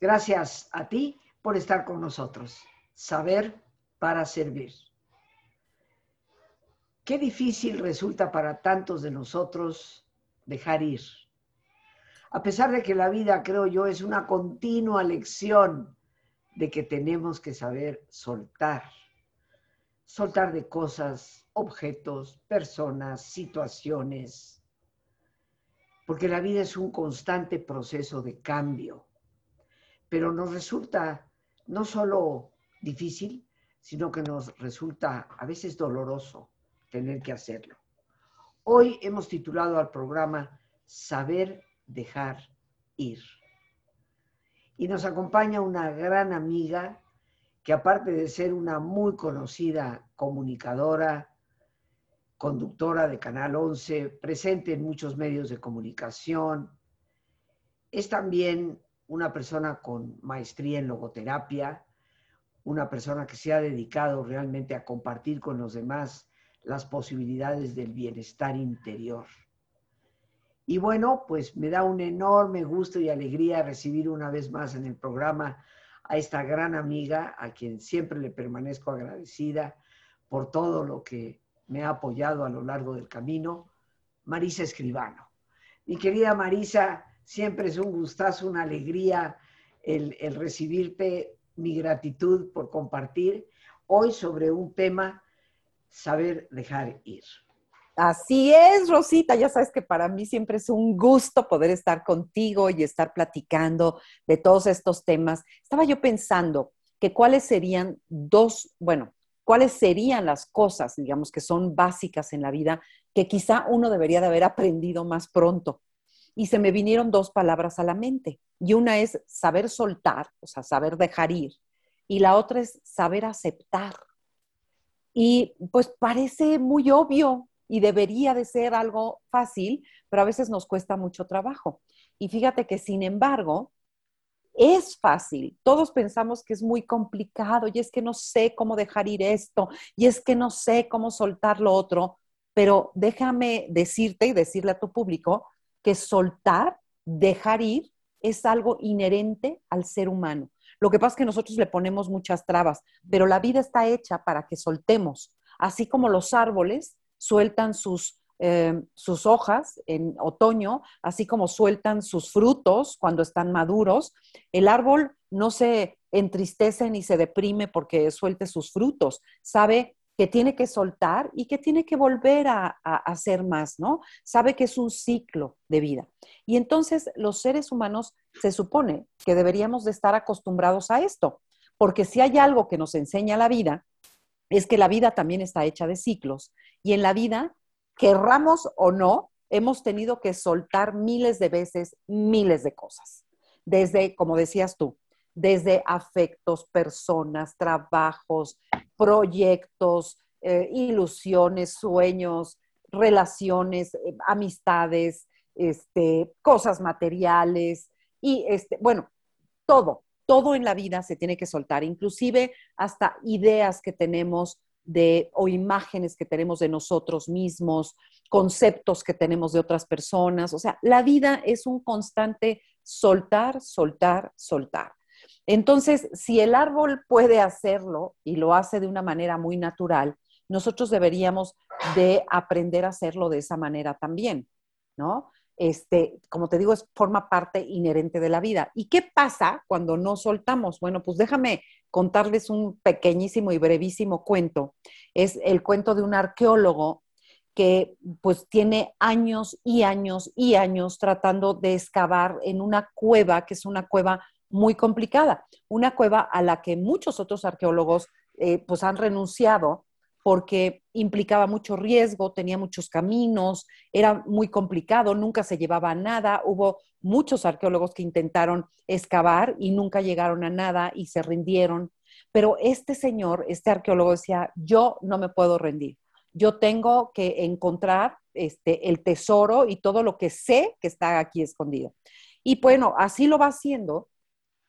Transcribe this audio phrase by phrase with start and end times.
[0.00, 2.58] Gracias a ti por estar con nosotros.
[2.94, 3.54] Saber
[3.98, 4.72] para servir.
[7.04, 10.06] Qué difícil resulta para tantos de nosotros
[10.46, 11.02] dejar ir.
[12.30, 15.96] A pesar de que la vida, creo yo, es una continua lección
[16.56, 18.84] de que tenemos que saber soltar.
[20.06, 24.62] Soltar de cosas, objetos, personas, situaciones.
[26.06, 29.09] Porque la vida es un constante proceso de cambio.
[30.10, 31.26] Pero nos resulta
[31.68, 32.50] no solo
[32.82, 33.48] difícil,
[33.80, 36.50] sino que nos resulta a veces doloroso
[36.90, 37.76] tener que hacerlo.
[38.64, 42.38] Hoy hemos titulado al programa Saber dejar
[42.96, 43.20] ir.
[44.76, 47.00] Y nos acompaña una gran amiga
[47.62, 51.32] que aparte de ser una muy conocida comunicadora,
[52.36, 56.70] conductora de Canal 11, presente en muchos medios de comunicación,
[57.90, 61.84] es también una persona con maestría en logoterapia,
[62.62, 66.30] una persona que se ha dedicado realmente a compartir con los demás
[66.62, 69.26] las posibilidades del bienestar interior.
[70.64, 74.86] Y bueno, pues me da un enorme gusto y alegría recibir una vez más en
[74.86, 75.60] el programa
[76.04, 79.74] a esta gran amiga, a quien siempre le permanezco agradecida
[80.28, 83.72] por todo lo que me ha apoyado a lo largo del camino,
[84.26, 85.32] Marisa Escribano.
[85.86, 89.36] Mi querida Marisa, siempre es un gustazo, una alegría
[89.82, 93.46] el, recibirte, mi gratitud por compartir
[93.86, 95.22] hoy sobre un tema
[95.88, 97.24] saber dejar ir.
[97.96, 102.70] Así es, Rosita, ya sabes que para mí siempre es un gusto poder estar contigo
[102.70, 105.42] y estar platicando de todos estos temas.
[105.62, 109.12] Estaba yo pensando que cuáles serían dos, bueno,
[109.44, 112.80] cuáles serían las cosas, digamos, que son básicas en la vida
[113.12, 115.82] que quizá uno debería de haber aprendido más pronto.
[116.34, 118.40] Y se me vinieron dos palabras a la mente.
[118.58, 121.52] Y una es saber soltar, o sea, saber dejar ir.
[122.08, 123.94] Y la otra es saber aceptar.
[125.12, 130.66] Y pues parece muy obvio y debería de ser algo fácil, pero a veces nos
[130.66, 131.80] cuesta mucho trabajo.
[132.18, 133.72] Y fíjate que sin embargo,
[134.54, 135.56] es fácil.
[135.62, 139.68] Todos pensamos que es muy complicado y es que no sé cómo dejar ir esto
[139.96, 142.18] y es que no sé cómo soltar lo otro,
[142.54, 145.46] pero déjame decirte y decirle a tu público
[145.82, 150.50] que soltar, dejar ir, es algo inherente al ser humano.
[150.78, 154.24] Lo que pasa es que nosotros le ponemos muchas trabas, pero la vida está hecha
[154.24, 155.34] para que soltemos.
[155.58, 162.32] Así como los árboles sueltan sus, eh, sus hojas en otoño, así como sueltan sus
[162.32, 164.14] frutos cuando están maduros,
[164.52, 169.20] el árbol no se entristece ni se deprime porque suelte sus frutos.
[169.42, 174.02] Sabe que tiene que soltar y que tiene que volver a, hacer más, ¿no?
[174.22, 176.08] Sabe que es un ciclo de vida.
[176.44, 181.40] Y entonces los seres humanos se supone que deberíamos de estar acostumbrados a esto,
[181.78, 183.86] porque si hay algo que nos enseña la vida,
[184.50, 186.52] es que la vida también está hecha de ciclos
[186.82, 187.56] y en la vida,
[187.96, 193.24] querramos o no, hemos tenido que soltar miles de veces miles de cosas.
[193.64, 194.98] Desde, como decías tú,
[195.34, 198.58] desde afectos, personas, trabajos,
[198.96, 202.58] proyectos, eh, ilusiones, sueños,
[202.90, 209.10] relaciones, eh, amistades, este, cosas materiales y este, bueno,
[209.66, 215.30] todo, todo en la vida se tiene que soltar, inclusive hasta ideas que tenemos de
[215.34, 217.94] o imágenes que tenemos de nosotros mismos,
[218.28, 224.32] conceptos que tenemos de otras personas, o sea, la vida es un constante soltar, soltar,
[224.36, 224.92] soltar.
[225.46, 230.16] Entonces, si el árbol puede hacerlo y lo hace de una manera muy natural,
[230.48, 231.56] nosotros deberíamos
[231.94, 234.48] de aprender a hacerlo de esa manera también,
[234.96, 235.30] ¿no?
[235.56, 238.70] Este, como te digo, es forma parte inherente de la vida.
[238.74, 240.80] ¿Y qué pasa cuando no soltamos?
[240.80, 244.74] Bueno, pues déjame contarles un pequeñísimo y brevísimo cuento.
[245.12, 247.02] Es el cuento de un arqueólogo
[247.54, 253.54] que pues tiene años y años y años tratando de excavar en una cueva, que
[253.54, 258.08] es una cueva muy complicada, una cueva a la que muchos otros arqueólogos
[258.38, 259.86] eh, pues han renunciado
[260.22, 266.42] porque implicaba mucho riesgo, tenía muchos caminos, era muy complicado, nunca se llevaba a nada.
[266.44, 271.90] Hubo muchos arqueólogos que intentaron excavar y nunca llegaron a nada y se rindieron.
[272.32, 275.96] Pero este señor, este arqueólogo decía, yo no me puedo rendir.
[276.32, 281.42] Yo tengo que encontrar este, el tesoro y todo lo que sé que está aquí
[281.42, 281.94] escondido.
[282.44, 284.08] Y bueno, así lo va haciendo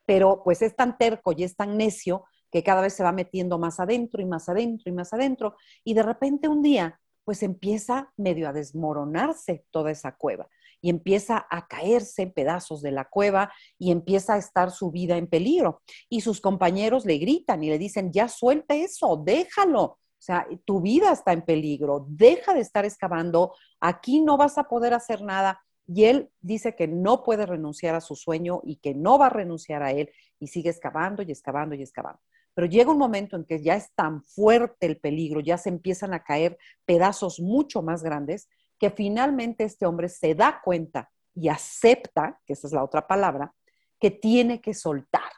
[0.06, 3.58] pero pues es tan terco y es tan necio que cada vez se va metiendo
[3.58, 8.12] más adentro y más adentro y más adentro, y de repente un día pues empieza
[8.18, 10.48] medio a desmoronarse toda esa cueva.
[10.82, 15.16] y empieza a caerse en pedazos de la cueva y empieza a estar su vida
[15.16, 15.84] en peligro.
[16.10, 19.84] Y sus compañeros le gritan y le dicen, ya suelta eso, déjalo.
[19.84, 24.64] O sea, tu vida está en peligro, deja de estar excavando, aquí no vas a
[24.66, 25.62] poder hacer nada.
[25.88, 29.30] Y él dice que no puede renunciar a su sueño y que no va a
[29.30, 32.22] renunciar a él y sigue excavando y excavando y excavando.
[32.54, 36.14] Pero llega un momento en que ya es tan fuerte el peligro, ya se empiezan
[36.14, 42.40] a caer pedazos mucho más grandes, que finalmente este hombre se da cuenta y acepta,
[42.46, 43.54] que esa es la otra palabra,
[44.00, 45.32] que tiene que soltar.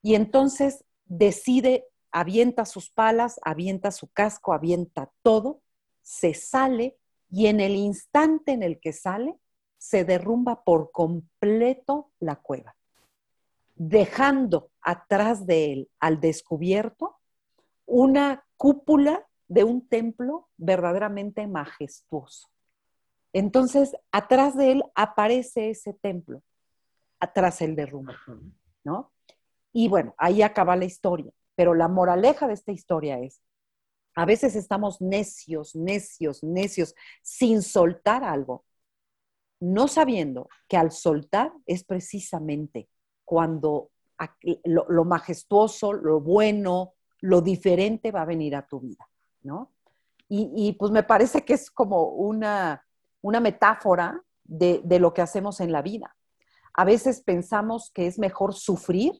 [0.00, 5.60] Y entonces decide, avienta sus palas, avienta su casco, avienta todo,
[6.02, 6.96] se sale
[7.30, 9.34] y en el instante en el que sale,
[9.78, 12.76] se derrumba por completo la cueva,
[13.76, 17.16] dejando atrás de él al descubierto
[17.86, 22.48] una cúpula de un templo verdaderamente majestuoso.
[23.32, 26.42] Entonces, atrás de él aparece ese templo,
[27.20, 28.14] atrás el derrumbe,
[28.84, 29.12] ¿no?
[29.72, 31.32] Y bueno, ahí acaba la historia.
[31.54, 33.42] Pero la moraleja de esta historia es,
[34.14, 38.64] a veces estamos necios, necios, necios, sin soltar algo,
[39.60, 42.88] no sabiendo que al soltar es precisamente
[43.24, 43.90] cuando
[44.64, 49.08] lo, majestuoso, lo bueno, lo diferente va a venir a tu vida,
[49.42, 49.72] ¿no?
[50.30, 52.84] y pues me parece que es como una,
[53.22, 56.14] una metáfora de, lo que hacemos en la vida.
[56.74, 59.12] A veces pensamos que es mejor sufrir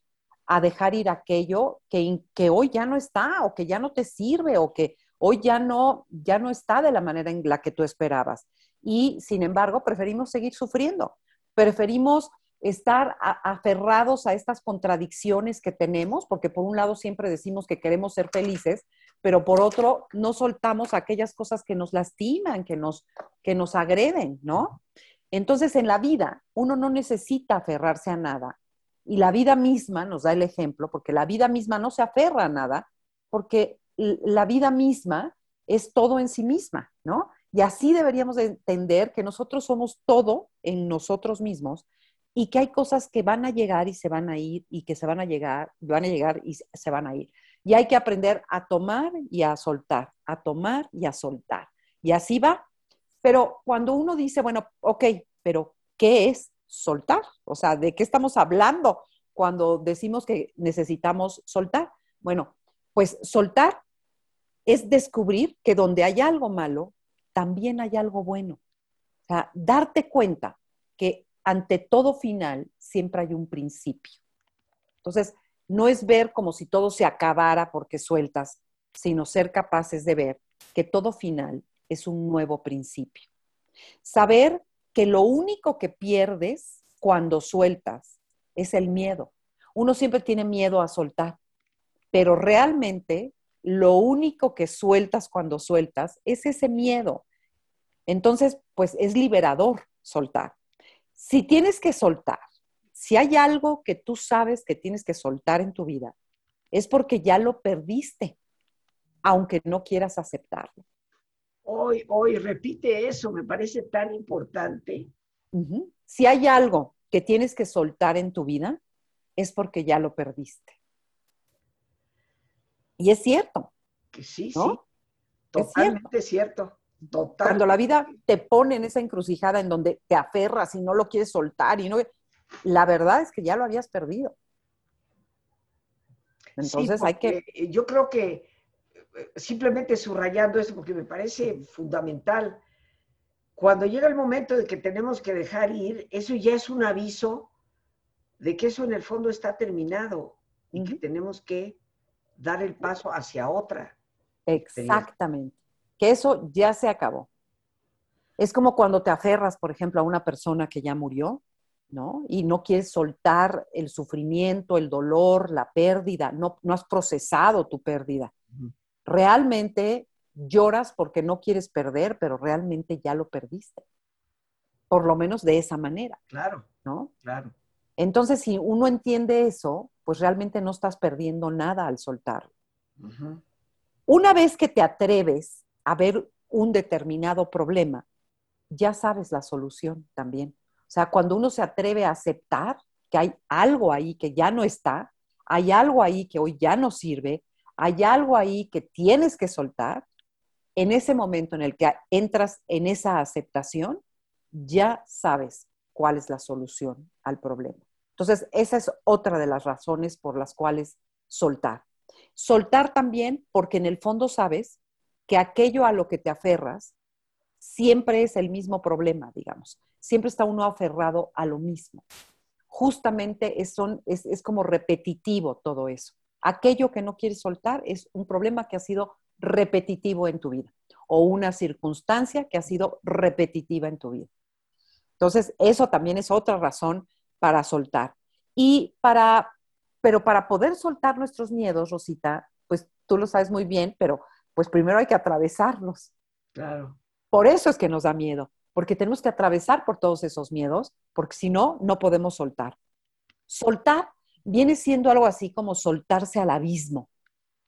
[0.46, 4.04] a dejar ir aquello que, que hoy ya no está o que ya no te
[4.04, 7.72] sirve o que hoy ya no, ya no está de la manera en la que
[7.72, 8.46] tú esperabas.
[8.82, 11.16] Y sin embargo, preferimos seguir sufriendo,
[11.54, 12.30] preferimos
[12.60, 18.14] estar aferrados a estas contradicciones que tenemos, porque por un lado siempre decimos que queremos
[18.14, 18.84] ser felices,
[19.20, 23.06] pero por otro no soltamos aquellas cosas que nos lastiman, que nos,
[23.42, 24.82] que nos agreden, ¿no?
[25.30, 28.58] Entonces en la vida uno no necesita aferrarse a nada
[29.04, 32.44] y la vida misma nos da el ejemplo, porque la vida misma no se aferra
[32.44, 32.88] a nada,
[33.30, 35.36] porque la vida misma
[35.66, 37.30] es todo en sí misma, ¿no?
[37.52, 41.86] Y así deberíamos entender que nosotros somos todo en nosotros mismos
[42.34, 44.94] y que hay cosas que van a llegar y se van a ir y que
[44.94, 47.30] se van a llegar, van a llegar y se van a ir.
[47.64, 51.68] Y hay que aprender a tomar y a soltar, a tomar y a soltar.
[52.02, 52.66] Y así va.
[53.20, 55.04] Pero cuando uno dice, bueno, ok,
[55.42, 57.22] pero ¿qué es soltar?
[57.44, 59.02] O sea, ¿de qué estamos hablando
[59.32, 61.90] cuando decimos que necesitamos soltar?
[62.20, 62.56] Bueno,
[62.92, 63.82] pues soltar
[64.64, 66.92] es descubrir que donde hay algo malo,
[67.38, 68.54] también hay algo bueno.
[68.54, 70.58] O sea, darte cuenta
[70.96, 74.12] que ante todo final siempre hay un principio.
[74.96, 75.36] Entonces,
[75.68, 78.60] no es ver como si todo se acabara porque sueltas,
[78.92, 80.40] sino ser capaces de ver
[80.74, 83.28] que todo final es un nuevo principio.
[84.02, 88.18] Saber que lo único que pierdes cuando sueltas
[88.56, 89.32] es el miedo.
[89.74, 91.38] Uno siempre tiene miedo a soltar,
[92.10, 93.32] pero realmente
[93.62, 97.24] lo único que sueltas cuando sueltas es ese miedo.
[98.08, 100.54] Entonces, pues es liberador soltar.
[101.14, 102.40] Si tienes que soltar
[102.98, 106.16] si hay algo que tú sabes que tienes que soltar en tu vida,
[106.72, 108.36] es porque ya lo perdiste,
[109.22, 110.84] aunque no quieras aceptarlo.
[111.62, 115.12] Hoy, hoy, repite eso, me parece tan importante.
[116.04, 118.82] Si hay algo que tienes que soltar en tu vida,
[119.36, 120.72] es porque ya lo perdiste.
[122.96, 123.72] Y es cierto.
[124.10, 124.60] Que sí, sí.
[125.52, 126.64] Totalmente cierto.
[126.64, 126.77] cierto.
[127.36, 131.08] Cuando la vida te pone en esa encrucijada en donde te aferras y no lo
[131.08, 131.98] quieres soltar y no
[132.64, 134.36] la verdad es que ya lo habías perdido.
[136.56, 137.44] Entonces hay que...
[137.70, 138.48] Yo creo que
[139.16, 142.58] eh, simplemente subrayando eso porque me parece fundamental.
[143.54, 147.50] Cuando llega el momento de que tenemos que dejar ir, eso ya es un aviso
[148.38, 150.36] de que eso en el fondo está terminado
[150.72, 151.78] y que tenemos que
[152.36, 153.96] dar el paso hacia otra.
[154.46, 155.56] Exactamente.
[155.98, 157.28] Que eso ya se acabó.
[158.36, 161.42] Es como cuando te aferras, por ejemplo, a una persona que ya murió
[161.90, 162.24] ¿no?
[162.28, 167.80] Y no quieres soltar el sufrimiento, el dolor, la pérdida, no, no has procesado tu
[167.80, 168.32] pérdida.
[169.04, 173.82] Realmente lloras porque no quieres perder, pero realmente ya lo perdiste.
[174.86, 176.18] Por lo menos de esa manera.
[176.26, 176.64] Claro.
[176.84, 177.12] ¿No?
[177.22, 177.52] Claro.
[177.96, 182.52] Entonces, si uno entiende eso, pues realmente no estás perdiendo nada al soltarlo.
[184.06, 185.96] Una vez que te atreves a
[186.48, 188.06] un determinado problema,
[188.70, 190.54] ya sabes la solución también.
[190.80, 192.78] O sea, cuando uno se atreve a aceptar
[193.10, 195.12] que hay algo ahí que ya no está,
[195.46, 197.42] hay algo ahí que hoy ya no sirve,
[197.76, 200.04] hay algo ahí que tienes que soltar,
[200.74, 204.00] en ese momento en el que entras en esa aceptación,
[204.52, 207.78] ya sabes cuál es la solución al problema.
[208.10, 211.82] Entonces, esa es otra de las razones por las cuales soltar.
[212.34, 214.78] Soltar también porque en el fondo sabes
[215.28, 216.94] que aquello a lo que te aferras
[217.58, 219.78] siempre es el mismo problema, digamos.
[220.00, 222.02] Siempre está uno aferrado a lo mismo.
[222.66, 226.14] Justamente es, es como repetitivo todo eso.
[226.40, 230.72] Aquello que no quieres soltar es un problema que ha sido repetitivo en tu vida
[231.06, 234.28] o una circunstancia que ha sido repetitiva en tu vida.
[235.12, 237.08] Entonces, eso también es otra razón
[237.38, 238.14] para soltar.
[238.54, 239.50] Y para,
[240.00, 244.20] pero para poder soltar nuestros miedos, Rosita, pues tú lo sabes muy bien, pero
[244.58, 246.12] pues primero hay que atravesarlos.
[246.52, 246.98] Claro.
[247.30, 250.92] Por eso es que nos da miedo, porque tenemos que atravesar por todos esos miedos,
[251.12, 252.76] porque si no, no podemos soltar.
[253.46, 254.08] Soltar
[254.42, 257.08] viene siendo algo así como soltarse al abismo,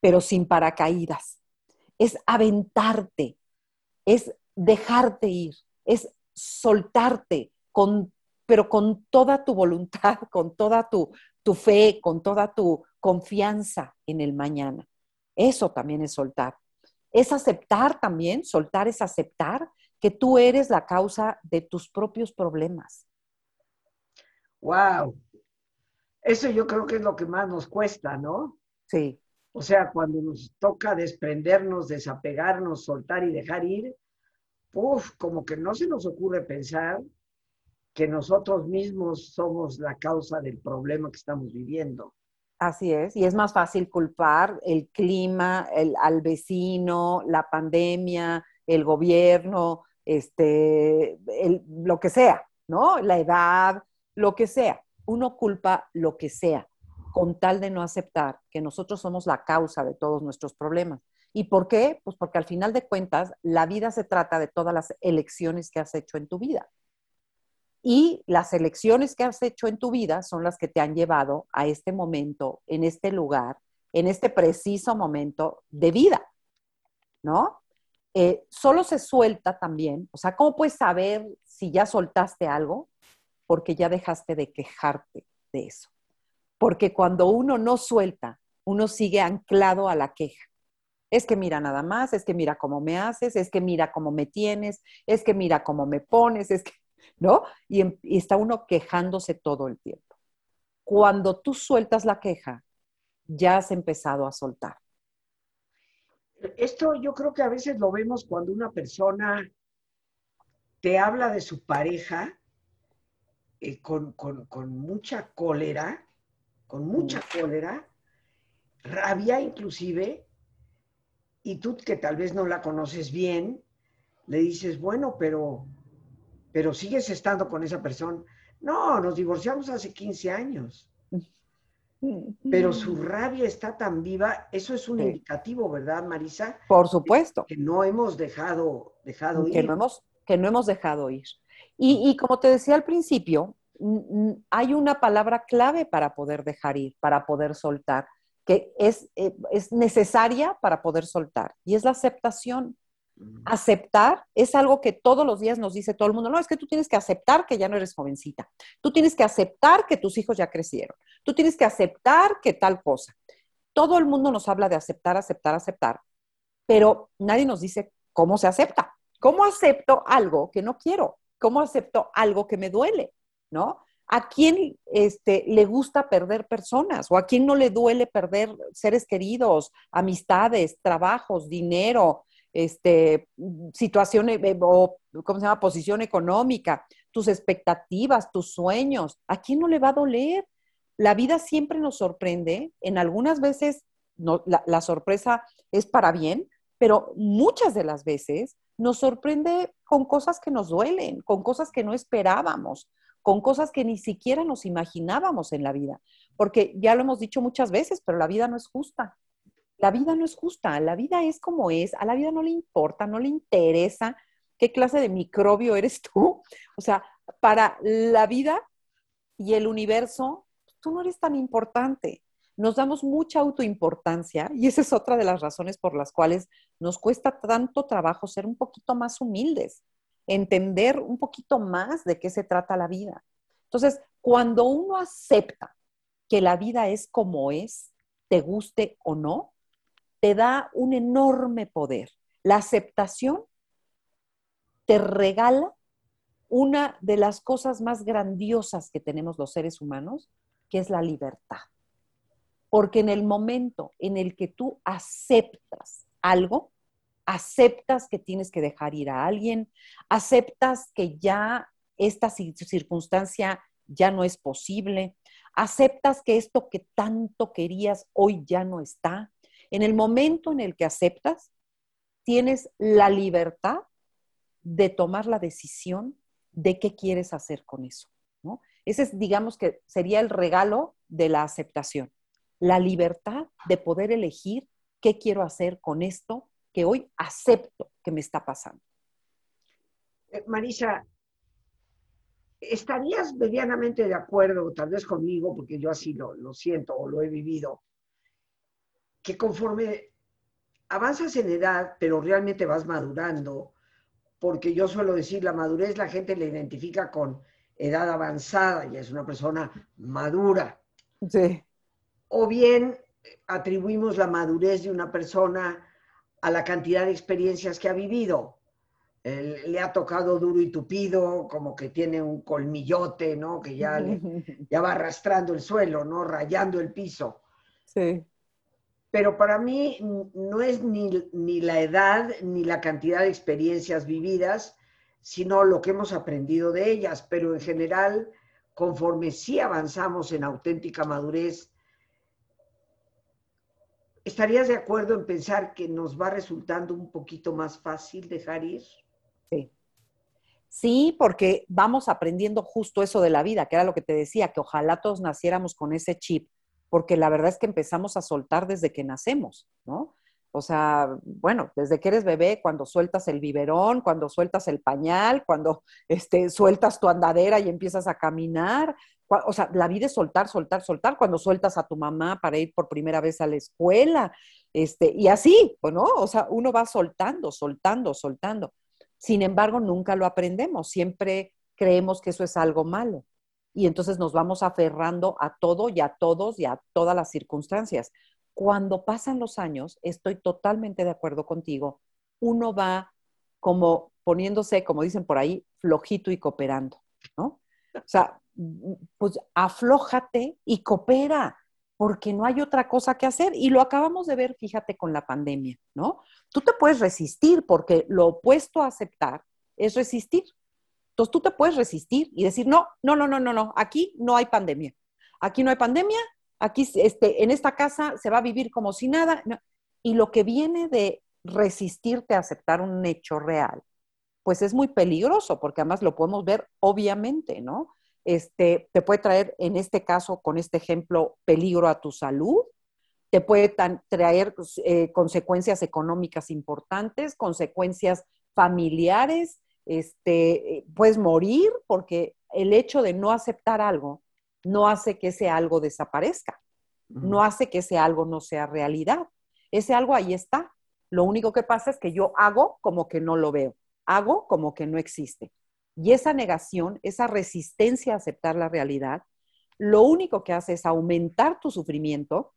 [0.00, 1.38] pero sin paracaídas
[1.96, 3.38] es aventarte,
[4.04, 5.54] es dejarte ir,
[5.84, 8.12] es soltarte, con,
[8.46, 11.08] pero con toda tu voluntad, con toda tu,
[11.44, 14.88] tu fe, con toda tu confianza en el mañana.
[15.36, 16.56] Eso también es soltar.
[17.12, 23.06] Es aceptar también, soltar es aceptar que tú eres la causa de tus propios problemas.
[24.60, 25.16] Wow.
[26.22, 28.58] Eso yo creo que es lo que más nos cuesta, ¿no?
[28.86, 29.20] Sí.
[29.52, 33.96] O sea, cuando nos toca desprendernos, desapegarnos, soltar y dejar ir,
[34.72, 37.00] uf, como que no se nos ocurre pensar
[37.92, 42.14] que nosotros mismos somos la causa del problema que estamos viviendo.
[42.60, 48.84] Así es, y es más fácil culpar el clima, el, al vecino, la pandemia, el
[48.84, 51.18] gobierno, este,
[51.66, 52.98] lo que sea, ¿no?
[52.98, 53.82] La edad,
[54.14, 54.82] lo que sea.
[55.06, 56.68] Uno culpa lo que sea
[57.12, 61.00] con tal de no aceptar que nosotros somos la causa de todos nuestros problemas.
[61.32, 62.00] ¿Y por qué?
[62.04, 65.80] Pues porque al final de cuentas, la vida se trata de todas las elecciones que
[65.80, 66.68] has hecho en tu vida.
[67.82, 71.46] Y las elecciones que has hecho en tu vida son las que te han llevado
[71.52, 73.58] a este momento, en este lugar,
[73.92, 76.26] en este preciso momento de vida,
[77.22, 77.60] ¿no?
[78.14, 82.88] Eh, solo se suelta también, o sea, ¿cómo puedes saber si ya soltaste algo?
[83.46, 85.90] Porque ya dejaste de quejarte de eso
[86.60, 90.44] porque cuando uno no suelta, uno sigue anclado a la queja.
[91.10, 94.12] Es que mira nada más, es que mira cómo me haces, es que mira cómo
[94.12, 96.72] me tienes, es que mira cómo me pones, es que,
[97.18, 97.44] ¿no?
[97.68, 100.16] Y, em, y está uno quejándose todo el tiempo.
[100.84, 102.64] Cuando tú sueltas la queja,
[103.26, 104.76] ya has empezado a soltar.
[106.56, 109.48] Esto yo creo que a veces lo vemos cuando una persona
[110.80, 112.38] te habla de su pareja
[113.60, 116.06] eh, con, con, mucha cólera
[116.70, 117.84] con mucha cólera,
[118.84, 120.24] rabia inclusive,
[121.42, 123.60] y tú que tal vez no la conoces bien,
[124.28, 125.66] le dices, bueno, pero,
[126.52, 128.22] pero sigues estando con esa persona.
[128.60, 130.90] No, nos divorciamos hace 15 años.
[132.50, 136.58] Pero su rabia está tan viva, eso es un indicativo, ¿verdad, Marisa?
[136.66, 137.44] Por supuesto.
[137.46, 139.66] Que no hemos dejado, dejado que ir.
[139.66, 141.26] No hemos, que no hemos dejado ir.
[141.76, 143.54] Y, y como te decía al principio,
[144.50, 148.06] hay una palabra clave para poder dejar ir, para poder soltar,
[148.44, 152.76] que es, eh, es necesaria para poder soltar, y es la aceptación.
[153.44, 156.56] Aceptar es algo que todos los días nos dice todo el mundo, no, es que
[156.56, 158.50] tú tienes que aceptar que ya no eres jovencita,
[158.80, 162.82] tú tienes que aceptar que tus hijos ya crecieron, tú tienes que aceptar que tal
[162.82, 163.14] cosa.
[163.72, 166.00] Todo el mundo nos habla de aceptar, aceptar, aceptar,
[166.66, 168.94] pero nadie nos dice cómo se acepta.
[169.20, 171.18] ¿Cómo acepto algo que no quiero?
[171.38, 173.12] ¿Cómo acepto algo que me duele?
[173.50, 173.78] ¿no?
[174.06, 179.06] ¿A quién este, le gusta perder personas o a quién no le duele perder seres
[179.06, 183.28] queridos, amistades, trabajos, dinero, este,
[183.72, 185.60] situación eh, o, ¿cómo se llama?
[185.60, 189.18] Posición económica, tus expectativas, tus sueños.
[189.26, 190.46] ¿A quién no le va a doler?
[190.96, 192.72] La vida siempre nos sorprende.
[192.80, 193.84] En algunas veces
[194.16, 200.40] la, la sorpresa es para bien, pero muchas de las veces nos sorprende con cosas
[200.40, 202.88] que nos duelen, con cosas que no esperábamos
[203.22, 206.00] con cosas que ni siquiera nos imaginábamos en la vida.
[206.36, 209.18] Porque ya lo hemos dicho muchas veces, pero la vida no es justa.
[209.80, 212.50] La vida no es justa, la vida es como es, a la vida no le
[212.50, 214.16] importa, no le interesa
[214.58, 216.42] qué clase de microbio eres tú.
[216.76, 217.04] O sea,
[217.40, 218.62] para la vida
[219.38, 220.46] y el universo,
[220.80, 222.22] tú no eres tan importante.
[222.56, 226.98] Nos damos mucha autoimportancia y esa es otra de las razones por las cuales nos
[226.98, 229.82] cuesta tanto trabajo ser un poquito más humildes
[230.30, 233.24] entender un poquito más de qué se trata la vida.
[233.64, 235.76] Entonces, cuando uno acepta
[236.28, 237.92] que la vida es como es,
[238.28, 239.49] te guste o no,
[240.20, 242.10] te da un enorme poder.
[242.42, 243.44] La aceptación
[244.86, 245.74] te regala
[246.48, 250.30] una de las cosas más grandiosas que tenemos los seres humanos,
[250.68, 251.58] que es la libertad.
[252.68, 256.72] Porque en el momento en el que tú aceptas algo,
[257.24, 259.70] aceptas que tienes que dejar ir a alguien,
[260.08, 265.16] aceptas que ya esta circunstancia ya no es posible,
[265.54, 269.30] aceptas que esto que tanto querías hoy ya no está.
[269.70, 271.52] En el momento en el que aceptas,
[272.24, 273.78] tienes la libertad
[274.62, 276.16] de tomar la decisión
[276.52, 278.08] de qué quieres hacer con eso.
[278.42, 278.60] ¿no?
[278.84, 282.12] Ese es, digamos que sería el regalo de la aceptación,
[282.58, 284.68] la libertad de poder elegir
[285.00, 288.82] qué quiero hacer con esto que hoy acepto que me está pasando.
[290.30, 291.04] Eh, Marisa,
[292.60, 297.22] ¿estarías medianamente de acuerdo, tal vez conmigo, porque yo así lo, lo siento o lo
[297.22, 297.82] he vivido,
[299.22, 300.10] que conforme
[300.88, 303.72] avanzas en edad, pero realmente vas madurando,
[304.38, 307.40] porque yo suelo decir, la madurez la gente la identifica con
[307.76, 310.80] edad avanzada, y es una persona madura.
[311.28, 311.62] Sí.
[312.28, 312.98] O bien
[313.46, 315.86] atribuimos la madurez de una persona
[316.42, 318.56] a la cantidad de experiencias que ha vivido.
[319.22, 323.60] le ha tocado duro y tupido, como que tiene un colmillote, ¿no?
[323.60, 324.00] Que ya,
[324.70, 326.24] ya va arrastrando el suelo, ¿no?
[326.24, 327.42] Rayando el piso.
[327.84, 328.24] Sí.
[329.10, 329.98] Pero para mí
[330.34, 334.76] no es ni, ni la edad ni la cantidad de experiencias vividas,
[335.20, 337.26] sino lo que hemos aprendido de ellas.
[337.28, 338.30] Pero en general,
[338.72, 341.72] conforme sí avanzamos en auténtica madurez,
[344.24, 348.82] ¿estarías de acuerdo en pensar que nos va resultando un poquito más fácil dejar ir?
[349.50, 349.72] Sí.
[350.68, 354.52] Sí, porque vamos aprendiendo justo eso de la vida, que era lo que te decía,
[354.52, 356.48] que ojalá todos naciéramos con ese chip
[356.90, 360.16] porque la verdad es que empezamos a soltar desde que nacemos, ¿no?
[360.52, 365.44] O sea, bueno, desde que eres bebé, cuando sueltas el biberón, cuando sueltas el pañal,
[365.46, 368.96] cuando este, sueltas tu andadera y empiezas a caminar.
[369.46, 371.16] O sea, la vida es soltar, soltar, soltar.
[371.16, 374.32] Cuando sueltas a tu mamá para ir por primera vez a la escuela,
[374.72, 376.02] este, y así, ¿no?
[376.02, 378.74] O sea, uno va soltando, soltando, soltando.
[379.18, 380.90] Sin embargo, nunca lo aprendemos.
[380.90, 383.24] Siempre creemos que eso es algo malo
[383.72, 388.12] y entonces nos vamos aferrando a todo y a todos y a todas las circunstancias.
[388.54, 392.00] Cuando pasan los años, estoy totalmente de acuerdo contigo,
[392.40, 393.12] uno va
[393.60, 397.00] como poniéndose, como dicen por ahí, flojito y cooperando,
[397.36, 397.60] ¿no?
[397.94, 398.40] O sea,
[399.18, 401.56] pues aflójate y coopera,
[401.96, 403.52] porque no hay otra cosa que hacer.
[403.54, 406.22] Y lo acabamos de ver, fíjate, con la pandemia, ¿no?
[406.48, 409.44] Tú te puedes resistir porque lo opuesto a aceptar
[409.76, 410.44] es resistir.
[411.20, 414.36] Entonces tú te puedes resistir y decir, no, no, no, no, no, no, aquí no
[414.36, 414.94] hay pandemia.
[415.38, 416.18] Aquí no hay pandemia,
[416.58, 419.42] aquí este, en esta casa se va a vivir como si nada.
[420.02, 423.82] Y lo que viene de resistirte a aceptar un hecho real,
[424.42, 427.94] pues es muy peligroso, porque además lo podemos ver obviamente, ¿no?
[428.24, 432.62] Este, te puede traer, en este caso, con este ejemplo, peligro a tu salud,
[433.28, 433.68] te puede
[434.08, 434.54] traer
[434.86, 443.80] eh, consecuencias económicas importantes, consecuencias familiares, este, puedes morir porque el hecho de no aceptar
[443.80, 444.22] algo
[444.64, 446.60] no hace que ese algo desaparezca,
[447.08, 449.28] no hace que ese algo no sea realidad.
[449.70, 450.72] Ese algo ahí está.
[451.10, 453.74] Lo único que pasa es que yo hago como que no lo veo,
[454.06, 455.50] hago como que no existe.
[455.96, 459.22] Y esa negación, esa resistencia a aceptar la realidad,
[459.76, 462.54] lo único que hace es aumentar tu sufrimiento,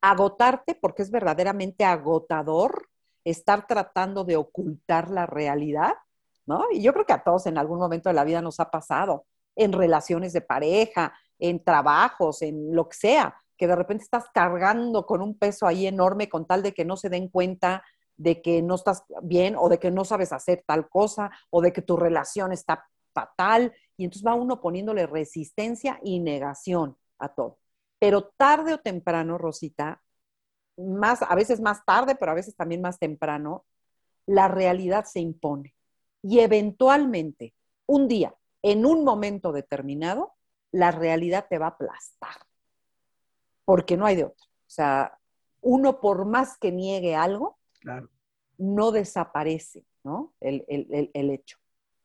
[0.00, 2.88] agotarte, porque es verdaderamente agotador
[3.24, 5.94] estar tratando de ocultar la realidad
[6.70, 9.26] y yo creo que a todos en algún momento de la vida nos ha pasado,
[9.56, 15.04] en relaciones de pareja, en trabajos, en lo que sea, que de repente estás cargando
[15.06, 17.82] con un peso ahí enorme con tal de que no se den cuenta
[18.16, 21.72] de que no estás bien o de que no sabes hacer tal cosa o de
[21.72, 23.72] que tu relación está fatal.
[23.96, 27.58] Y entonces va uno poniéndole resistencia y negación a todo.
[27.98, 30.02] Pero tarde o temprano, Rosita,
[30.76, 33.64] más, a veces más tarde, pero a veces también más temprano,
[34.26, 35.74] la realidad se impone
[36.22, 37.54] y eventualmente,
[37.86, 40.34] un día, en un momento determinado,
[40.72, 42.36] la realidad te va a aplastar,
[43.64, 44.46] porque no hay de otro.
[44.46, 45.18] O sea,
[45.62, 47.58] uno por más que niegue algo,
[48.58, 50.34] no desaparece, ¿no?
[50.40, 51.58] El, el, hecho.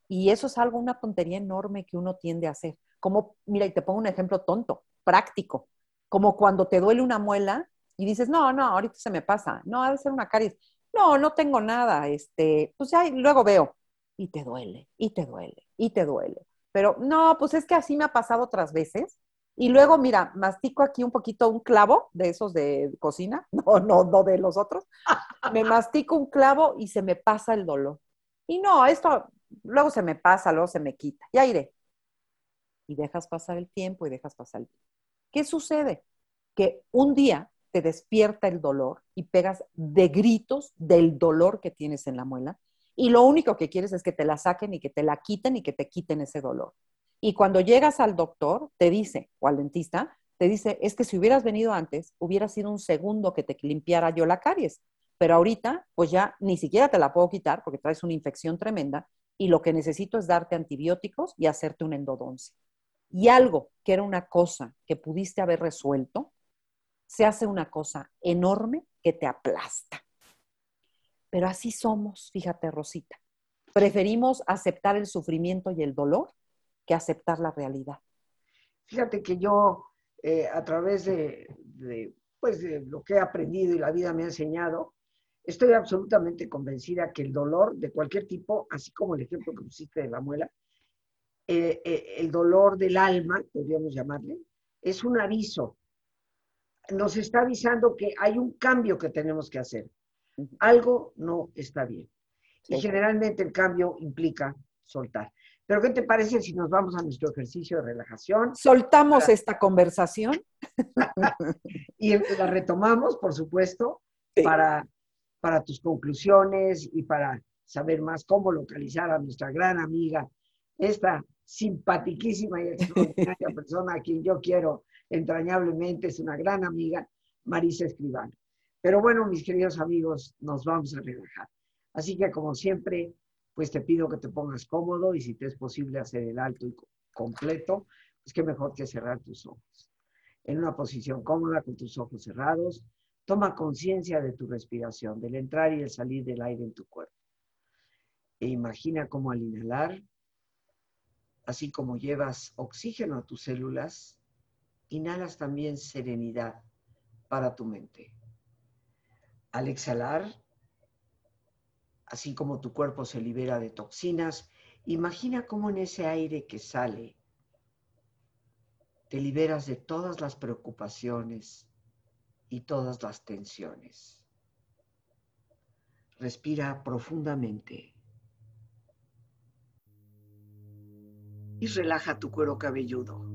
[0.08, 2.78] Y eso es algo, una tontería enorme que uno tiende a hacer.
[3.00, 5.68] Como, mira, y te pongo un ejemplo tonto, práctico,
[6.08, 9.84] como cuando te duele una muela y dices, no, no, ahorita se me pasa, no,
[9.84, 10.58] ha de ser una caries.
[10.94, 13.76] No, no tengo nada, este, pues ya luego veo
[14.18, 16.46] y te duele, y te duele, y te duele.
[16.72, 19.20] Pero no, pues es que así me ha pasado otras veces.
[19.58, 24.04] Y luego, mira, mastico aquí un poquito un clavo de esos de cocina, no, no,
[24.04, 24.86] no de los otros.
[25.54, 28.00] Me mastico un clavo y se me pasa el dolor.
[28.48, 29.26] Y no, esto
[29.64, 31.74] luego se me pasa, luego se me quita, ya iré.
[32.88, 34.86] Y dejas pasar el tiempo y dejas pasar el tiempo.
[35.32, 36.04] ¿Qué sucede?
[36.56, 42.08] Que un día te despierta el dolor y pegas de gritos del dolor que tienes
[42.08, 42.60] en la muela
[42.96, 45.58] y lo único que quieres es que te la saquen y que te la quiten
[45.58, 46.74] y que te quiten ese dolor.
[47.22, 51.18] Y cuando llegas al doctor, te dice, o al dentista, te dice, es que si
[51.18, 54.82] hubieras venido antes, hubiera sido un segundo que te limpiara yo la caries.
[55.18, 59.08] Pero ahorita, pues ya ni siquiera te la puedo quitar porque traes una infección tremenda
[59.38, 62.56] y lo que necesito es darte antibióticos y hacerte un endodoncia.
[63.10, 66.34] Y algo que era una cosa que pudiste haber resuelto,
[67.08, 70.05] se hace una cosa enorme que te aplasta.
[71.36, 73.18] Pero así somos, fíjate, Rosita.
[73.74, 76.32] Preferimos aceptar el sufrimiento y el dolor
[76.88, 77.98] que aceptar la realidad.
[78.86, 79.84] Fíjate que yo,
[80.24, 81.46] eh, a través de,
[82.40, 84.94] pues de lo que he aprendido y la vida me ha enseñado,
[85.44, 90.04] estoy absolutamente convencida que el dolor de cualquier tipo, así como el ejemplo que pusiste
[90.04, 90.50] de la muela,
[91.46, 94.40] eh, eh, el dolor del alma, podríamos llamarle,
[94.82, 95.76] es un aviso
[96.92, 99.90] nos está avisando que hay un cambio que tenemos que hacer.
[100.60, 102.10] Algo no está bien.
[102.68, 105.32] Y generalmente el cambio implica soltar.
[105.68, 108.56] Pero ¿qué te parece si nos vamos a nuestro ejercicio de relajación?
[108.56, 110.40] Soltamos esta conversación.
[111.98, 114.02] y la retomamos, por supuesto,
[114.44, 114.88] para,
[115.40, 120.28] para tus conclusiones y para saber más cómo localizar a nuestra gran amiga,
[120.78, 127.08] esta simpaticísima y extraordinaria persona a quien yo quiero entrañablemente, es una gran amiga,
[127.46, 128.34] Marisa Escribano.
[128.86, 131.50] Pero bueno, mis queridos amigos, nos vamos a relajar.
[131.94, 133.16] Así que como siempre,
[133.56, 136.68] pues te pido que te pongas cómodo y si te es posible hacer el alto
[136.68, 136.76] y
[137.12, 137.88] completo,
[138.24, 139.92] pues qué mejor que cerrar tus ojos.
[140.44, 142.86] En una posición cómoda con tus ojos cerrados,
[143.26, 147.16] toma conciencia de tu respiración, del entrar y el salir del aire en tu cuerpo.
[148.40, 150.00] E imagina cómo al inhalar,
[151.46, 154.20] así como llevas oxígeno a tus células,
[154.90, 156.62] inhalas también serenidad
[157.28, 158.12] para tu mente.
[159.56, 160.36] Al exhalar,
[162.08, 164.52] así como tu cuerpo se libera de toxinas,
[164.86, 167.16] imagina cómo en ese aire que sale
[169.10, 171.70] te liberas de todas las preocupaciones
[172.50, 174.22] y todas las tensiones.
[176.20, 177.96] Respira profundamente
[181.62, 183.35] y relaja tu cuero cabelludo.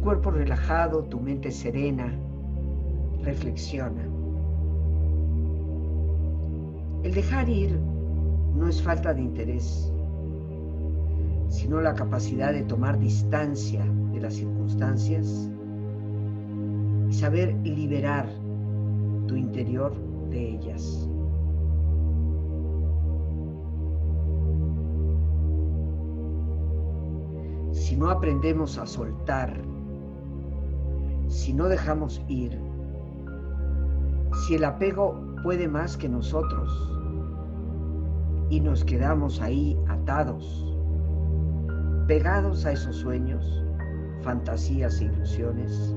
[0.00, 2.12] Cuerpo relajado, tu mente serena,
[3.22, 4.02] reflexiona.
[7.02, 7.78] El dejar ir
[8.54, 9.92] no es falta de interés,
[11.48, 15.50] sino la capacidad de tomar distancia de las circunstancias
[17.08, 18.28] y saber liberar
[19.26, 19.94] tu interior
[20.30, 21.08] de ellas.
[27.72, 29.60] Si no aprendemos a soltar,
[31.40, 32.60] si no dejamos ir,
[34.44, 36.70] si el apego puede más que nosotros
[38.50, 40.66] y nos quedamos ahí atados,
[42.06, 43.64] pegados a esos sueños,
[44.20, 45.96] fantasías e ilusiones,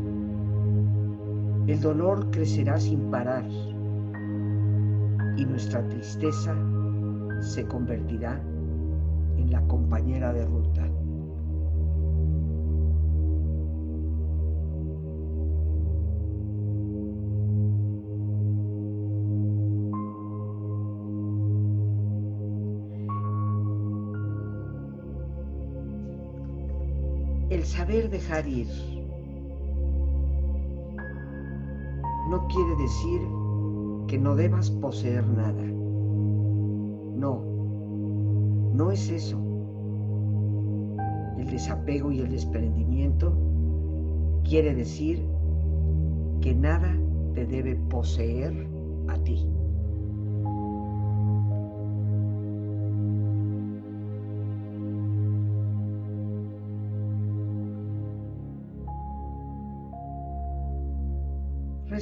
[1.68, 3.44] el dolor crecerá sin parar
[5.36, 6.56] y nuestra tristeza
[7.42, 8.42] se convertirá
[9.36, 10.83] en la compañera de ruta.
[27.94, 28.68] Saber dejar ir
[32.28, 33.22] no quiere decir
[34.08, 35.62] que no debas poseer nada.
[37.16, 37.44] No,
[38.74, 39.38] no es eso.
[41.38, 43.38] El desapego y el desprendimiento
[44.44, 45.24] quiere decir
[46.42, 46.98] que nada
[47.36, 48.68] te debe poseer
[49.08, 49.46] a ti.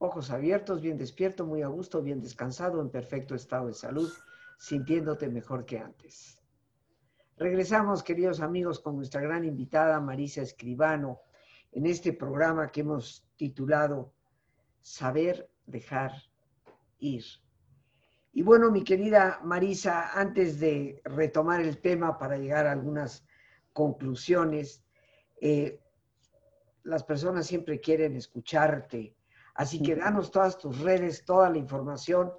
[0.00, 4.12] Ojos abiertos, bien despierto, muy a gusto, bien descansado, en perfecto estado de salud,
[4.56, 6.38] sintiéndote mejor que antes.
[7.36, 11.20] Regresamos, queridos amigos, con nuestra gran invitada Marisa Escribano
[11.72, 14.12] en este programa que hemos titulado
[14.80, 16.12] Saber dejar
[17.00, 17.24] ir.
[18.32, 23.26] Y bueno, mi querida Marisa, antes de retomar el tema para llegar a algunas
[23.72, 24.84] conclusiones,
[25.40, 25.80] eh,
[26.84, 29.17] las personas siempre quieren escucharte,
[29.58, 32.32] así que danos todas tus redes, toda la información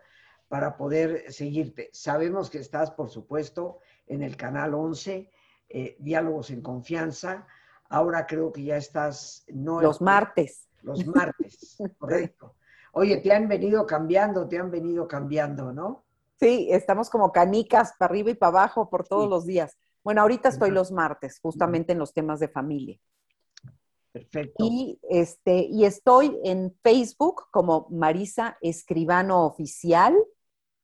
[0.47, 1.89] para poder seguirte.
[1.91, 5.29] Sabemos que estás, por supuesto, en el canal 11,
[5.67, 7.45] eh, Diálogos en Confianza.
[7.89, 9.43] Ahora creo que ya estás...
[9.49, 10.69] No los martes.
[10.81, 12.55] Los martes, correcto.
[12.93, 16.05] Oye, te han venido cambiando, te han venido cambiando, ¿no?
[16.39, 19.77] Sí, estamos como canicas para arriba y para abajo por todos los días.
[20.05, 22.97] Bueno, ahorita estoy los martes, justamente en los temas de familia.
[24.19, 24.65] Perfecto.
[24.65, 30.15] Y, este, y estoy en Facebook como Marisa Escribano Oficial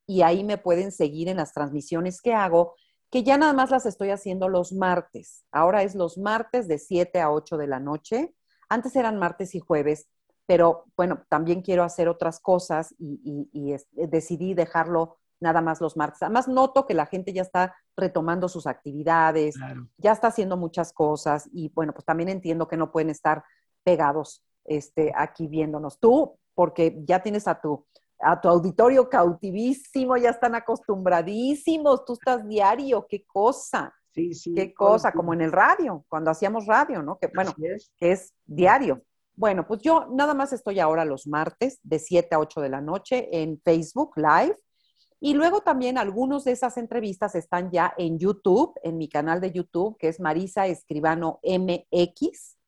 [0.08, 2.76] y ahí me pueden seguir en las transmisiones que hago,
[3.10, 5.44] que ya nada más las estoy haciendo los martes.
[5.52, 8.36] Ahora es los martes de 7 a 8 de la noche.
[8.70, 10.08] Antes eran martes y jueves,
[10.46, 16.22] pero bueno, también quiero hacer otras cosas y, decidí dejarlo nada más los martes.
[16.22, 19.56] Además, noto que la gente ya está retomando sus actividades,
[19.98, 23.44] ya está haciendo muchas cosas y bueno, pues también entiendo que no pueden estar
[23.84, 26.00] pegados este, aquí viéndonos.
[26.00, 27.86] Tú, porque ya tienes a tu,
[28.20, 33.94] a tu auditorio cautivísimo, ya están acostumbradísimos, tú estás diario, qué cosa.
[34.14, 34.54] Sí, sí.
[34.54, 37.18] Qué cosa, como en el radio, cuando hacíamos radio, ¿no?
[37.18, 37.54] Que bueno,
[37.98, 39.02] que es diario.
[39.36, 42.80] Bueno, pues yo nada más estoy ahora los martes de 7 a 8 de la
[42.80, 44.58] noche en Facebook Live.
[45.26, 49.52] Y luego también algunos de esas entrevistas están ya en YouTube, en mi canal de
[49.52, 52.60] YouTube, que es Marisa Escribano MX.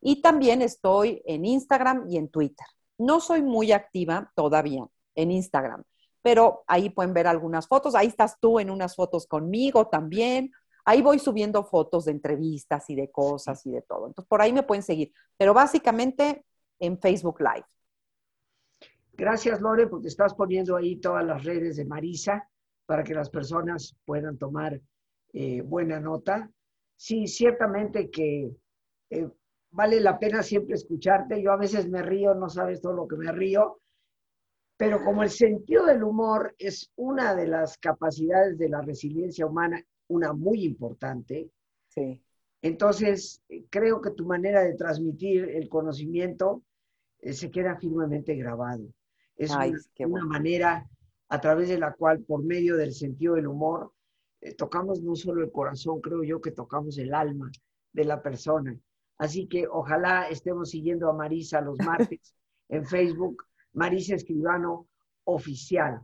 [0.00, 2.68] Y también estoy en Instagram y en Twitter.
[2.98, 5.82] No soy muy activa todavía en Instagram,
[6.22, 7.96] pero ahí pueden ver algunas fotos.
[7.96, 10.52] Ahí estás tú en unas fotos conmigo también.
[10.84, 14.06] Ahí voy subiendo fotos de entrevistas y de cosas y de todo.
[14.06, 15.12] Entonces, por ahí me pueden seguir.
[15.36, 16.44] Pero básicamente
[16.78, 17.66] en Facebook Live.
[19.18, 22.48] Gracias, Lore, porque estás poniendo ahí todas las redes de Marisa
[22.86, 24.80] para que las personas puedan tomar
[25.32, 26.48] eh, buena nota.
[26.94, 28.52] Sí, ciertamente que
[29.10, 29.28] eh,
[29.72, 31.42] vale la pena siempre escucharte.
[31.42, 33.80] Yo a veces me río, no sabes todo lo que me río,
[34.76, 39.84] pero como el sentido del humor es una de las capacidades de la resiliencia humana
[40.06, 41.50] una muy importante.
[41.88, 42.22] Sí.
[42.62, 46.62] Entonces, creo que tu manera de transmitir el conocimiento
[47.18, 48.84] eh, se queda firmemente grabado.
[49.38, 49.50] Es
[49.98, 50.86] una, manera
[51.28, 53.92] a través de la cual, por medio del sentido del humor,
[54.40, 57.50] eh, tocamos no solo el corazón, creo yo que tocamos el alma
[57.92, 58.76] de la persona.
[59.16, 62.34] Así que ojalá estemos siguiendo a Marisa los martes
[62.68, 64.88] en Facebook, Marisa Escribano
[65.24, 66.00] Oficial,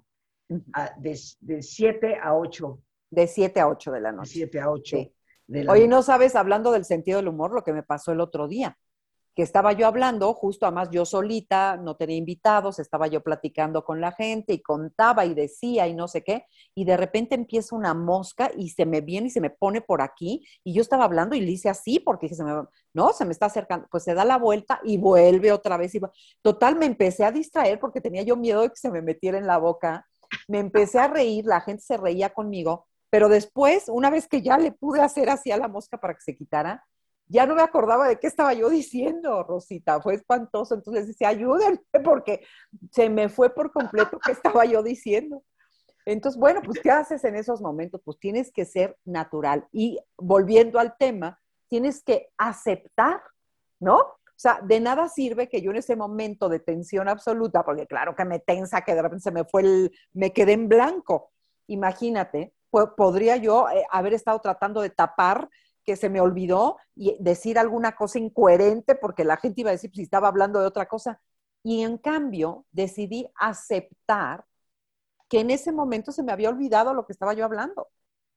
[0.49, 2.81] de 7 a 8
[3.14, 4.29] de 7 a 8 de la noche.
[4.29, 4.97] De 7 a 8.
[5.68, 8.79] Oye, no sabes, hablando del sentido del humor, lo que me pasó el otro día,
[9.35, 14.01] que estaba yo hablando, justo además yo solita, no tenía invitados, estaba yo platicando con
[14.01, 17.94] la gente y contaba y decía y no sé qué, y de repente empieza una
[17.94, 21.35] mosca y se me viene y se me pone por aquí, y yo estaba hablando
[21.35, 22.53] y le hice así porque se me,
[22.92, 25.94] no, se me está acercando, pues se da la vuelta y vuelve otra vez.
[25.94, 26.01] Y,
[26.40, 29.47] total, me empecé a distraer porque tenía yo miedo de que se me metiera en
[29.47, 30.07] la boca,
[30.49, 34.59] me empecé a reír, la gente se reía conmigo, pero después, una vez que ya
[34.59, 36.85] le pude hacer así a la mosca para que se quitara,
[37.27, 40.01] ya no me acordaba de qué estaba yo diciendo, Rosita.
[40.01, 40.75] Fue espantoso.
[40.75, 42.45] Entonces decía, ayúdenme, porque
[42.91, 45.43] se me fue por completo qué estaba yo diciendo.
[46.07, 48.01] Entonces, bueno, pues, ¿qué haces en esos momentos?
[48.05, 49.67] Pues tienes que ser natural.
[49.73, 53.23] Y volviendo al tema, tienes que aceptar,
[53.81, 53.97] ¿no?
[53.97, 58.15] O sea, de nada sirve que yo en ese momento de tensión absoluta, porque claro
[58.15, 61.33] que me tensa, que de repente se me fue el, me quedé en blanco.
[61.69, 62.53] Imagínate,
[62.96, 65.48] podría yo eh, haber estado tratando de tapar
[65.85, 69.91] que se me olvidó y decir alguna cosa incoherente porque la gente iba a decir
[69.91, 71.21] pues, si estaba hablando de otra cosa.
[71.63, 74.45] Y en cambio decidí aceptar
[75.29, 77.89] que en ese momento se me había olvidado lo que estaba yo hablando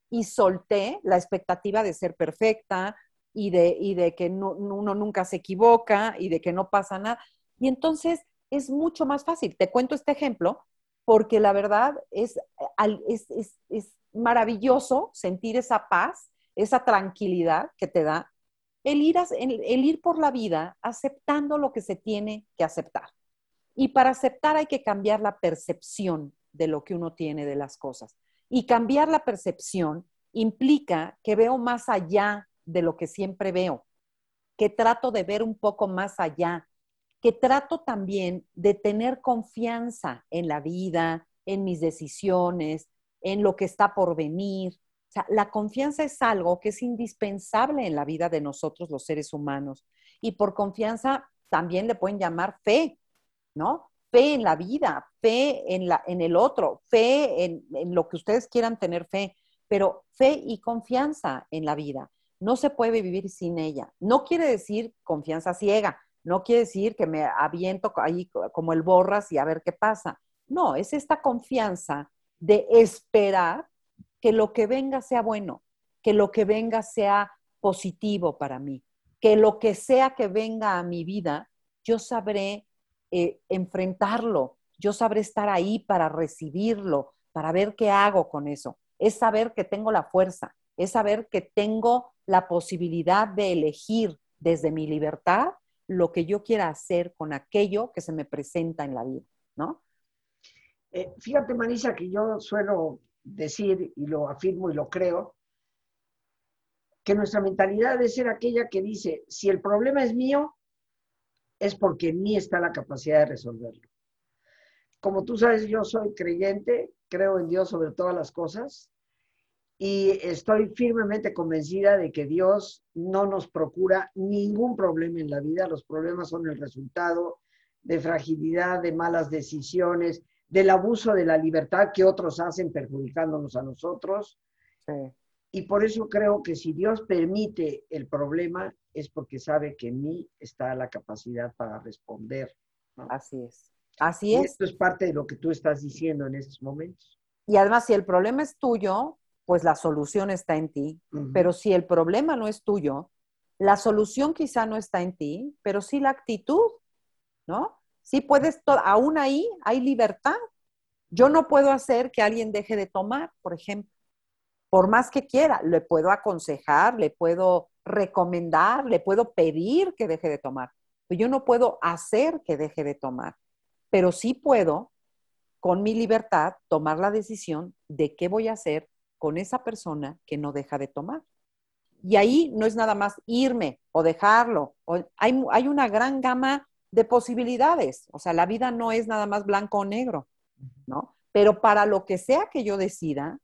[0.09, 2.95] y solté la expectativa de ser perfecta
[3.33, 7.19] y de, y de que uno nunca se equivoca y de que no pasa nada.
[7.59, 9.55] Y entonces es mucho más fácil.
[9.57, 10.65] Te cuento este ejemplo
[11.05, 12.39] porque la verdad es,
[13.07, 18.31] es, es, es maravilloso sentir esa paz, esa tranquilidad que te da
[18.83, 23.09] el ir, el, ir por la vida aceptando lo que se tiene que aceptar.
[23.75, 27.77] Y para aceptar hay que cambiar la percepción de lo que uno tiene de las
[27.77, 28.15] cosas.
[28.49, 33.85] Y cambiar la percepción implica que veo más allá de lo que siempre veo,
[34.57, 36.67] que trato de ver un poco más allá,
[37.21, 42.87] que trato también de tener confianza en la vida, en mis decisiones,
[43.21, 44.79] en lo que está por venir.
[45.09, 49.05] O sea, la confianza es algo que es indispensable en la vida de nosotros los
[49.05, 49.85] seres humanos.
[50.21, 52.99] Y por confianza también le pueden llamar fe,
[53.55, 53.89] ¿no?
[54.11, 58.17] Fe en la vida, fe en, la, en el otro, fe en, en lo que
[58.17, 59.35] ustedes quieran tener fe,
[59.67, 62.11] pero fe y confianza en la vida.
[62.39, 63.93] No se puede vivir sin ella.
[63.99, 69.31] No quiere decir confianza ciega, no quiere decir que me aviento ahí como el borras
[69.31, 70.19] y a ver qué pasa.
[70.47, 73.67] No, es esta confianza de esperar
[74.21, 75.63] que lo que venga sea bueno,
[76.01, 78.83] que lo que venga sea positivo para mí,
[79.19, 81.49] que lo que sea que venga a mi vida,
[81.83, 82.67] yo sabré
[83.11, 88.77] eh, enfrentarlo, yo sabré estar ahí para recibirlo, para ver qué hago con eso.
[88.99, 94.71] Es saber que tengo la fuerza, es saber que tengo la posibilidad de elegir desde
[94.71, 95.53] mi libertad
[95.87, 99.23] lo que yo quiera hacer con aquello que se me presenta en la vida,
[99.55, 99.81] ¿no?
[100.91, 102.99] Eh, fíjate, Marisa, que yo suelo
[103.35, 105.35] decir, y lo afirmo y lo creo,
[107.03, 110.55] que nuestra mentalidad debe ser aquella que dice, si el problema es mío,
[111.59, 113.87] es porque en mí está la capacidad de resolverlo.
[114.99, 118.89] Como tú sabes, yo soy creyente, creo en Dios sobre todas las cosas
[119.77, 125.67] y estoy firmemente convencida de que Dios no nos procura ningún problema en la vida.
[125.67, 127.39] Los problemas son el resultado
[127.83, 133.61] de fragilidad, de malas decisiones, del abuso de la libertad que otros hacen perjudicándonos a
[133.61, 134.39] nosotros.
[135.51, 140.01] Y por eso creo que si Dios permite el problema es porque sabe que en
[140.01, 142.55] mí está la capacidad para responder.
[143.09, 143.71] Así es.
[143.99, 144.51] Así es.
[144.51, 147.19] Esto es parte de lo que tú estás diciendo en estos momentos.
[147.45, 150.99] Y además, si el problema es tuyo, pues la solución está en ti.
[151.33, 153.11] Pero si el problema no es tuyo,
[153.57, 156.69] la solución quizá no está en ti, pero sí la actitud,
[157.47, 157.79] ¿no?
[158.07, 160.37] Sí puedes, aún ahí hay libertad.
[161.09, 163.91] Yo no puedo hacer que alguien deje de tomar, por ejemplo.
[164.69, 170.29] Por más que quiera, le puedo aconsejar, le puedo recomendar, le puedo pedir que deje
[170.29, 170.71] de tomar.
[171.05, 173.35] Pero yo no puedo hacer que deje de tomar.
[173.89, 174.93] Pero sí puedo,
[175.59, 178.87] con mi libertad, tomar la decisión de qué voy a hacer
[179.17, 181.23] con esa persona que no deja de tomar.
[182.01, 184.75] Y ahí no es nada más irme o dejarlo.
[185.17, 188.07] hay, hay una gran gama de posibilidades.
[188.11, 190.27] O sea, la vida no es nada más blanco o negro,
[190.85, 191.15] ¿no?
[191.31, 193.39] Pero para lo que sea que yo decida,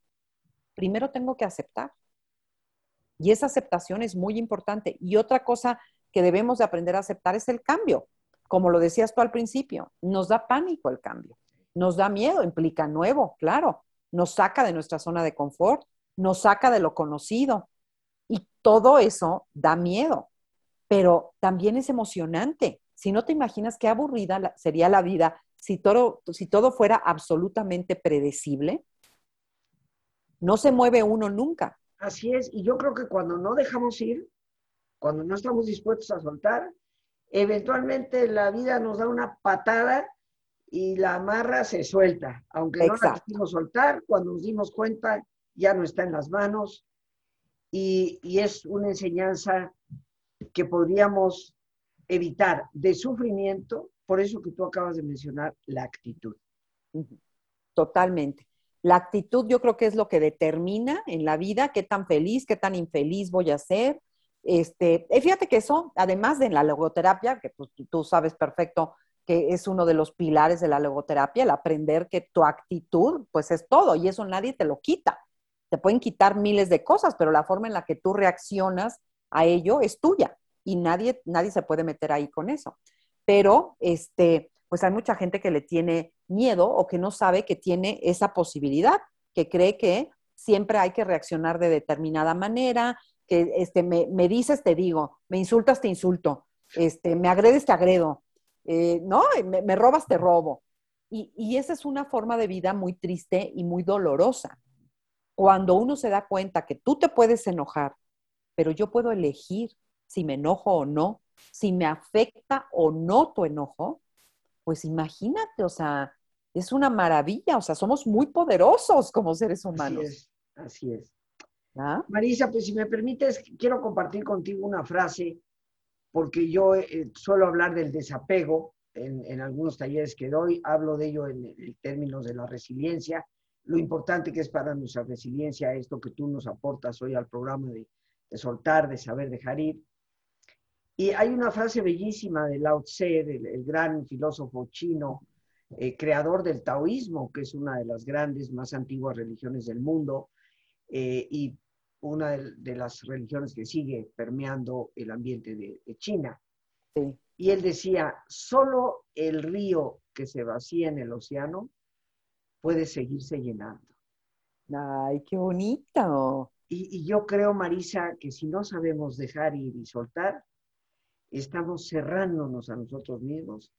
[0.75, 1.91] primero tengo que aceptar.
[3.19, 4.97] Y esa aceptación es muy importante.
[4.99, 5.79] Y otra cosa
[6.11, 8.07] que debemos de aprender a aceptar es el cambio.
[8.47, 11.37] Como lo decías tú al principio, nos da pánico el cambio,
[11.73, 15.87] nos da miedo, implica nuevo, claro, nos saca de nuestra zona de confort,
[16.17, 17.69] nos saca de lo conocido.
[18.27, 20.29] Y todo eso da miedo,
[20.87, 26.21] pero también es emocionante si no te imaginas qué aburrida sería la vida si todo,
[26.31, 28.85] si todo fuera absolutamente predecible.
[30.39, 31.77] No se mueve uno nunca.
[31.97, 34.25] Así es, y yo creo que cuando no dejamos ir,
[34.99, 36.71] cuando no estamos dispuestos a soltar,
[37.29, 40.07] eventualmente la vida nos da una patada
[40.71, 42.45] y la amarra se suelta.
[42.51, 45.21] Aunque no la quisimos soltar, cuando nos dimos cuenta
[45.55, 46.85] ya no está en las manos
[47.69, 49.73] y, y es una enseñanza
[50.53, 51.53] que podríamos
[52.07, 56.35] evitar de sufrimiento, por eso que tú acabas de mencionar, la actitud.
[57.73, 58.47] Totalmente.
[58.81, 62.45] La actitud yo creo que es lo que determina en la vida qué tan feliz,
[62.45, 64.01] qué tan infeliz voy a ser.
[64.43, 68.95] Este, fíjate que eso, además de la logoterapia, que pues, tú sabes perfecto
[69.25, 73.51] que es uno de los pilares de la logoterapia, el aprender que tu actitud, pues
[73.51, 75.17] es todo, y eso nadie te lo quita.
[75.69, 78.99] Te pueden quitar miles de cosas, pero la forma en la que tú reaccionas
[79.31, 82.77] a ello es tuya y nadie, nadie se puede meter ahí con eso.
[83.25, 87.55] Pero, este, pues hay mucha gente que le tiene miedo o que no sabe que
[87.55, 88.99] tiene esa posibilidad,
[89.33, 94.75] que cree que siempre hay que reaccionar de determinada manera, que este, me, dices, te
[94.75, 98.23] digo, me insultas, te insulto, este, me agredes, te agredo,
[98.65, 99.23] eh, ¿no?
[99.45, 100.63] Me, robas, te robo.
[101.09, 104.59] Y, y esa es una forma de vida muy triste y muy dolorosa.
[105.35, 107.95] Cuando uno se da cuenta que tú te puedes enojar,
[108.55, 109.71] pero yo puedo elegir
[110.13, 114.01] si me enojo o no, si me afecta o no tu enojo,
[114.63, 116.13] pues imagínate, o sea,
[116.53, 120.05] es una maravilla, o sea, somos muy poderosos como seres humanos.
[120.05, 121.13] Así es, así es.
[121.75, 122.05] ¿Ah?
[122.09, 125.39] Marisa, pues si me permites, quiero compartir contigo una frase,
[126.11, 131.07] porque yo eh, suelo hablar del desapego en, en, algunos talleres que doy, hablo de
[131.07, 133.25] ello en, en, términos de la resiliencia,
[133.63, 137.71] lo importante que es para nuestra resiliencia esto que tú nos aportas hoy al programa
[137.71, 137.87] de,
[138.29, 139.81] de soltar, de saber dejar ir.
[140.95, 145.21] Y hay una frase bellísima de Lao Tse, el gran filósofo chino,
[145.77, 150.29] eh, creador del taoísmo, que es una de las grandes, más antiguas religiones del mundo,
[150.89, 151.57] eh, y
[152.01, 156.39] una de, las religiones que sigue permeando el ambiente de, China.
[157.37, 161.71] Y él decía, solo el río que se vacía en el océano
[162.61, 163.87] puede seguirse llenando.
[164.75, 166.51] Ay, qué bonito.
[166.67, 170.43] Y, y, yo creo, Marisa, que si no sabemos dejar ir y soltar,
[171.39, 173.71] estamos cerrándonos a nosotros mismos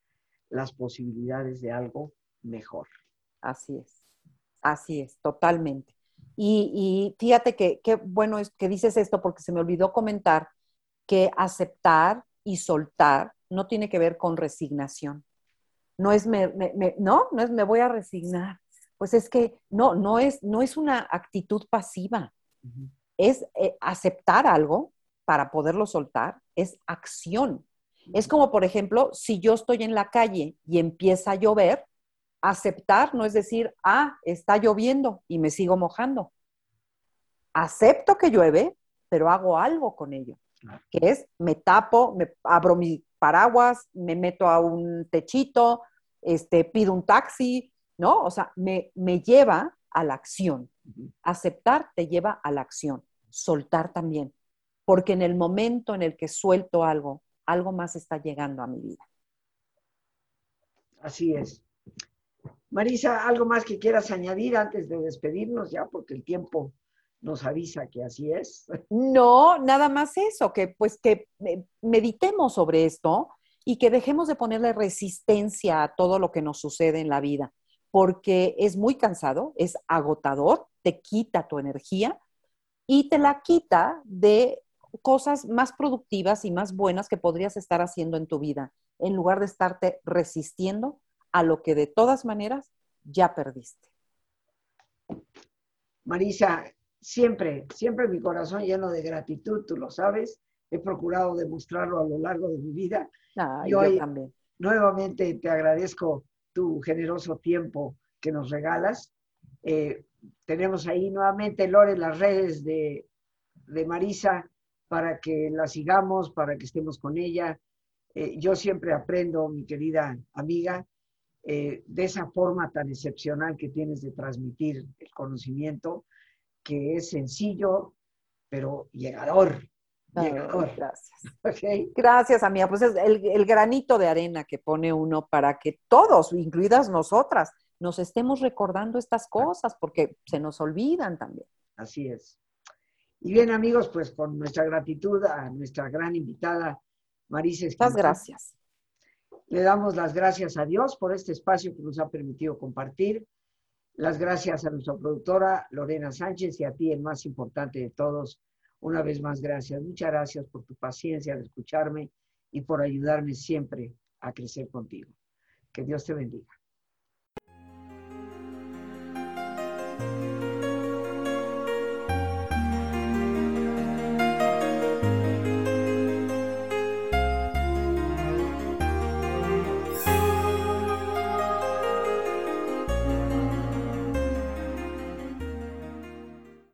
[0.50, 2.88] las posibilidades de algo mejor.
[3.40, 4.04] Así es,
[4.62, 5.94] así es, totalmente.
[6.36, 10.48] Y, fíjate que qué bueno es que dices esto porque se me olvidó comentar
[11.06, 15.24] que aceptar y soltar no tiene que ver con resignación.
[15.96, 16.52] No es me,
[16.98, 18.60] no, no es me voy a resignar.
[18.98, 22.32] Pues es que no, no es, no es una actitud pasiva.
[23.16, 24.93] Es eh, aceptar algo
[25.24, 27.66] para poderlo soltar, es acción.
[28.12, 31.84] Es como, por ejemplo, si yo estoy en la calle y empieza a llover,
[32.42, 36.32] aceptar no es decir, ah, está lloviendo y me sigo mojando.
[37.54, 38.76] Acepto que llueve,
[39.08, 40.36] pero hago algo con ello,
[40.90, 45.82] que es me tapo, me abro mi paraguas, me meto a un techito,
[46.20, 48.22] este, pido un taxi, ¿no?
[48.22, 50.68] O sea, me, me lleva a la acción.
[51.22, 54.34] Aceptar te lleva a la acción, soltar también,
[54.84, 58.80] porque en el momento en el que suelto algo, algo más está llegando a mi
[58.80, 59.04] vida.
[61.00, 61.62] Así es.
[62.70, 65.86] Marisa, ¿algo más que quieras añadir antes de despedirnos ya?
[65.86, 66.72] Porque el tiempo
[67.20, 68.66] nos avisa que así es.
[68.90, 71.28] No, nada más eso, que pues que
[71.80, 73.28] meditemos sobre esto
[73.64, 77.52] y que dejemos de ponerle resistencia a todo lo que nos sucede en la vida,
[77.90, 82.18] porque es muy cansado, es agotador, te quita tu energía
[82.86, 84.63] y te la quita de
[85.02, 89.40] cosas más productivas y más buenas que podrías estar haciendo en tu vida, en lugar
[89.40, 91.00] de estarte resistiendo
[91.32, 92.72] a lo que de todas maneras
[93.04, 93.88] ya perdiste.
[96.04, 96.64] Marisa,
[97.00, 100.40] siempre, siempre mi corazón lleno de gratitud, tú lo sabes,
[100.70, 103.10] he procurado demostrarlo a lo largo de mi vida.
[103.66, 104.32] y hoy también.
[104.58, 109.12] nuevamente te agradezco tu generoso tiempo que nos regalas.
[109.62, 110.04] Eh,
[110.44, 113.06] tenemos ahí nuevamente, Lore, las redes de,
[113.66, 114.48] de Marisa
[114.88, 117.58] para que la sigamos, para que estemos con ella.
[118.14, 120.86] Eh, yo siempre aprendo, mi querida amiga,
[121.42, 126.06] eh, de esa forma tan excepcional que tienes de transmitir el conocimiento,
[126.62, 127.94] que es sencillo,
[128.48, 129.68] pero llegador.
[130.14, 130.70] llegador.
[130.76, 131.10] gracias.
[131.94, 132.68] Gracias, amiga.
[132.68, 137.50] Pues es el, el granito de arena que pone uno para que todos, incluidas nosotras,
[137.80, 141.46] nos estemos recordando estas cosas, porque se nos olvidan también.
[141.76, 142.38] Así es.
[143.24, 146.78] Y bien, amigos, pues con nuestra gratitud a nuestra gran invitada,
[147.30, 148.54] Marisa Muchas gracias.
[149.46, 153.26] Le damos las gracias a Dios por este espacio que nos ha permitido compartir.
[153.94, 158.38] Las gracias a nuestra productora Lorena Sánchez y a ti, el más importante de todos.
[158.80, 159.80] Una vez más, gracias.
[159.80, 162.10] Muchas gracias por tu paciencia de escucharme
[162.50, 165.10] y por ayudarme siempre a crecer contigo.
[165.72, 166.52] Que Dios te bendiga.